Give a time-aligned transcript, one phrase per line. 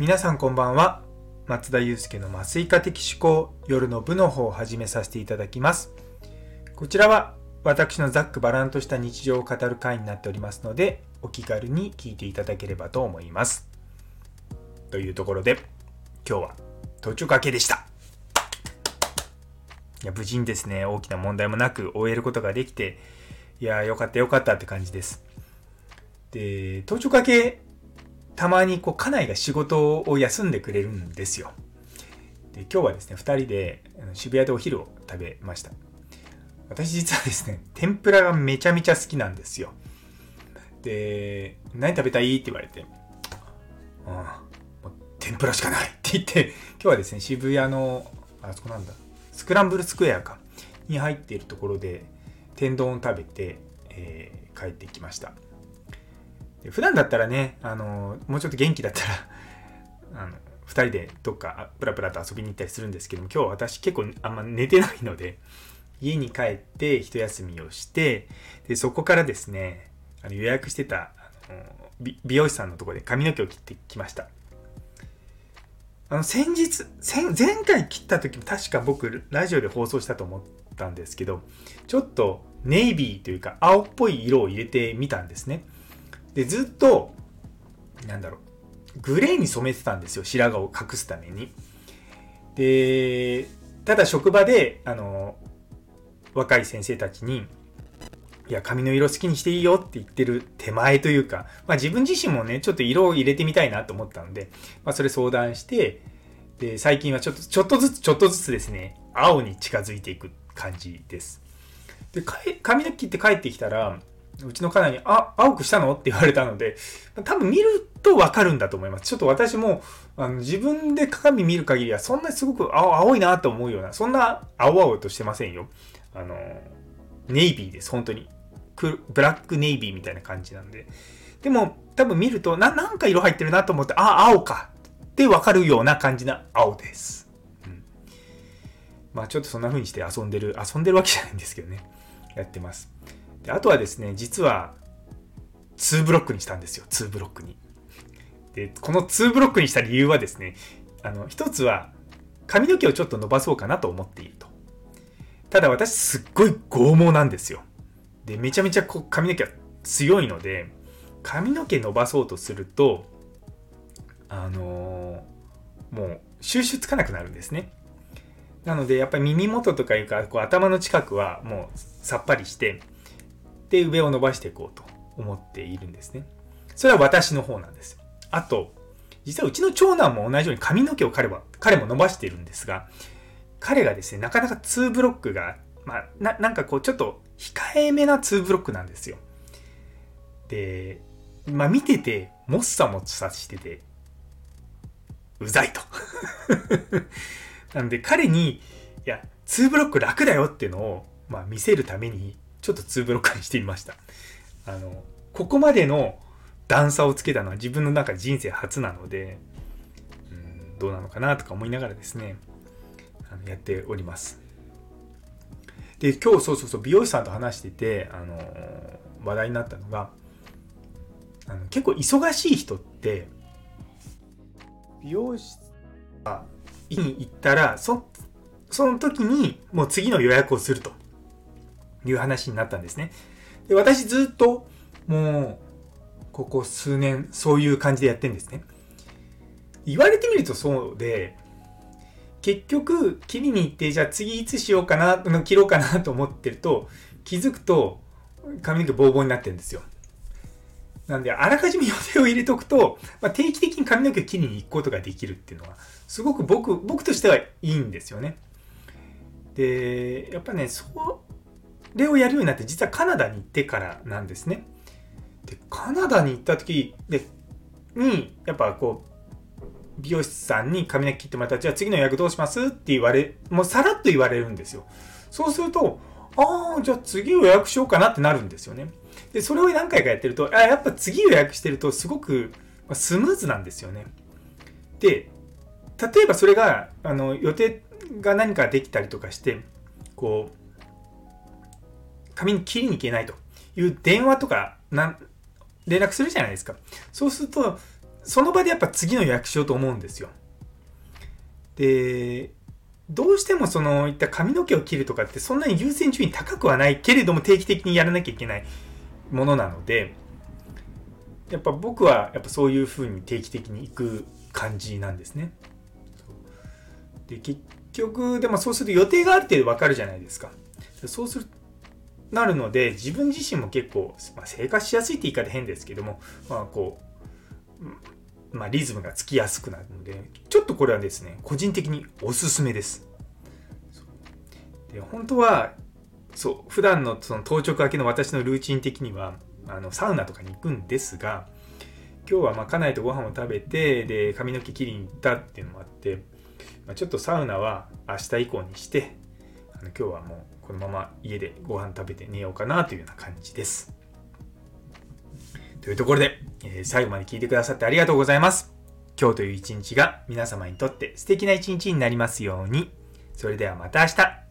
[0.00, 1.02] 皆さんこんばんは。
[1.46, 5.92] 松田祐介の麻酔科的思考夜の部の方を始めさせていただきます。
[6.74, 7.34] こちらは
[7.64, 13.68] 私のざっくばらんとした日常を語る回になっておりますのでお気軽に聞いていただければと思います。
[14.90, 15.58] というところで
[16.26, 16.54] 今日は
[17.02, 17.86] 途中掛けでした。
[20.02, 22.98] いや無事にですね大きな問題もなく終えることができて
[23.60, 25.22] いやよかったよかったって感じです。
[26.30, 27.60] で途中掛け
[28.40, 31.52] たまにこう家内が仕事を休んでくれるんですよ。
[32.54, 33.82] で今日はですね、2人で
[34.14, 35.72] 渋谷でお昼を食べました。
[36.70, 39.74] 私実はですね、天ぷらがめちゃめちゃ好きなんですよ。
[40.80, 42.86] で、何食べたいって言われて、
[44.06, 44.20] うん、も
[44.84, 48.94] う天ぷらしかないって言って、今日はですね、渋谷の、あそこなんだ、
[49.32, 50.38] スクランブルスクエアか、
[50.88, 52.06] に入っているところで、
[52.56, 53.58] 天丼を食べて、
[53.90, 55.34] えー、帰ってきました。
[56.68, 59.28] 普段だったらね、あの、もうちょっと元気だったら、
[60.22, 60.36] あの、
[60.66, 65.38] 二人でどっかプラプラと遊びに行ったりするんですけども、今日私結構あんま寝てないので、
[66.00, 68.28] 家に帰って一休みをして、
[68.68, 69.90] で、そこからですね、
[70.22, 71.12] あの予約してた
[71.48, 71.80] あの
[72.24, 74.28] 美容師さんのとこで髪の毛を切ってきました。
[76.08, 76.84] あの、先日、
[77.38, 80.40] 前回切った時も確か僕、ラジオで放送したと思っ
[80.76, 81.42] たんですけど、
[81.86, 85.64] ちょっとネイビーというか青っぽい色を入れてみたんですね。
[86.34, 87.14] で、ずっと、
[88.06, 88.38] なんだろ
[88.96, 91.52] う、グレーに染めてたんですよ、白髪を隠すために。
[92.54, 93.48] で、
[93.84, 95.36] ただ職場で、あの、
[96.34, 97.46] 若い先生たちに、
[98.48, 104.50] いや、髪の色好きにしていいよって言ってる手前というか、まあ自分自身もね、ちょっと色を入れてみたいなと思ったので、
[104.84, 106.02] まあそれ相談して、
[106.58, 111.40] で、最近はちょっと、ちょっとずつ、ちょっとずつですね、青に近づいていく感じです。
[112.12, 112.22] で、
[112.62, 114.00] 髪の毛切って帰ってきたら、
[114.44, 115.92] うちの家内に、あ、青くしたの？
[115.92, 116.76] って言われたので、
[117.24, 119.04] 多分見るとわかるんだと思います。
[119.04, 119.82] ちょっと私も、
[120.16, 125.68] あの自分で鏡見る限りは、そんなにすごく青青いなと思うような、そんな青々としてませんよ。
[126.14, 126.36] あの、
[127.28, 128.28] ネイビーです、本当に。
[128.76, 130.86] ブラックネイビーみたいな感じなんで。
[131.42, 134.70] でも、多分見ると、な、なんか色入ってるなと思って、あ、青か
[135.04, 137.28] ってわかるような感じな青です。
[137.66, 137.84] うん。
[139.12, 141.84] まあちょっとそんな風にして遊んでる、遊んでるわけじゃないんですけどね。
[142.36, 142.90] やってます。
[143.42, 144.74] であとはですね、実は
[145.76, 146.84] 2ブロックにしたんですよ。
[146.90, 147.56] 2ブロックに。
[148.54, 150.56] で、この2ブロックにした理由はですね、
[151.02, 151.92] あの、一つは
[152.46, 154.46] 髪の毛をちょっと伸ばそうかなと思っていると。
[155.48, 157.62] ただ私すっごい剛毛なんですよ。
[158.24, 159.50] で、めちゃめちゃこう髪の毛が
[159.82, 160.68] 強いので、
[161.22, 163.04] 髪の毛伸ばそうとすると、
[164.28, 167.72] あのー、もう収集つかなくなるんですね。
[168.64, 172.80] なので、やっぱり耳元とかいうか、こう頭の近くはもうさっぱりして、
[173.70, 174.84] で、上を伸ばしていこうと
[175.16, 176.26] 思っているんですね。
[176.76, 177.98] それは私の方なんです。
[178.30, 178.72] あと、
[179.24, 182.88] 実はうちの長男も同じように髪の毛を彼は、彼も伸ばしているんですが、
[183.58, 189.16] 彼がですね、なかなか2ブロックが、まあ、な、なんかこう、ちょっと控えめな2ブロックなんですよ。
[190.48, 191.00] で、
[191.46, 193.82] まあ見てて、もっさもっさしてて、
[195.38, 195.80] うざいと。
[197.74, 198.60] なんで彼に、い
[199.04, 203.94] や、2ブロック楽だよっていうのを、まあ見せるために、ちょっと2ブロックにしてみました。
[204.66, 206.18] あの、ここまでの
[206.68, 209.38] 段差をつけたのは自分の中人生初なので、
[210.30, 212.36] うん、どうなのかなとか思いながらですね、
[213.30, 214.40] あのやっております。
[215.98, 218.38] で、今日そうそうそう、美容師さんと話してて、あの、
[219.24, 220.10] 話題になったのが、
[221.46, 223.26] あの結構忙しい人って、
[225.02, 225.56] 美容師
[226.24, 226.44] が
[226.90, 228.04] に行ったら、そ、
[228.70, 230.92] その時にもう次の予約をすると。
[232.04, 233.12] いう話になったんですね。
[233.68, 234.66] で私ずっと
[235.06, 235.58] も
[236.22, 238.62] うここ数年そういう感じでやってんですね。
[239.86, 241.36] 言われてみるとそうで、
[242.42, 246.88] 結局切りに行ってじゃあ次いつしようかな、切ろうかなと思ってると
[247.24, 248.00] 気づくと
[248.62, 249.82] 髪の毛ボーボーになってるんですよ。
[251.10, 255.76] なんで、あらかじめ予定を入れとくと、まあ、定期的に髪の毛を切りに行くことができるっていうのは、
[256.06, 258.36] すごく僕、僕としてはいいんですよね。
[259.56, 260.84] で、やっぱね、そ
[261.94, 264.66] れをやるようになって実はカナダに行ってからなんですね。
[265.44, 267.26] でカナダに行った時で
[267.94, 269.10] にやっぱこう
[269.98, 274.86] 美容師さんに髪の毛切ってもらったじゃあ次の予約どうしますって言われもうさらっと言われるんですよ。
[275.30, 275.98] そうすると
[276.36, 278.88] ああじゃあ次予約しようかなってなるんですよね。
[279.32, 282.52] でそれを何回かやってるとあやっぱ次予約してるとすごく
[282.92, 284.06] スムーズなんですよね。
[285.00, 285.30] で
[285.98, 287.82] 例えばそれがあの予定
[288.20, 289.60] が何かできたりとかして
[290.16, 290.59] こう
[292.40, 293.34] 紙に切りに行けないと
[293.76, 295.18] いう電話とかな
[295.86, 296.74] 連絡するじゃないですか。
[297.12, 297.78] そうすると、
[298.24, 300.30] その場でやっぱ次の予約しようと思うんですよ。
[301.76, 302.50] で、
[303.10, 308.64] どうしてもそのいった髪の毛を切るとかってそんなに優先順位高くはないけれども定期的にやらなきゃいけない
[309.30, 310.14] ものなので、
[311.50, 315.52] やっぱ僕はやっぱそういう風に定期的に行く感じなんですね。
[317.26, 317.60] で結
[317.92, 320.50] 局でもそうすると予定がある程度わかるじゃないですか。
[321.06, 321.46] そうする
[322.30, 327.00] なるので自分自身も結構、まあ、生活しやすいって言い方変ですけども、まあこ
[328.52, 333.08] う、まあ、リズムがつきやすくなるのでちょっとこれはですね個人的におすすめです。
[334.92, 335.74] で本当は
[336.34, 339.34] そう普段のその当直明けの私のルーチン的には
[339.68, 341.46] あのサウナとかに行くんですが
[342.28, 346.22] 今日はまあ家内とご飯を食べてで髪の毛切りに行ったっていうのもあって、
[346.86, 349.16] まあ、ちょっとサウナは明日以降にして
[349.74, 353.92] あの今日はもうこのまま家でご飯食べて寝ようかなというような感じです。
[355.80, 358.72] というところで、えー、最後まで聞いてくださってありがとうございます。
[359.20, 362.92] 今日という一日が皆様にとって素敵な一日になりますように。
[363.34, 364.49] それではまた明日。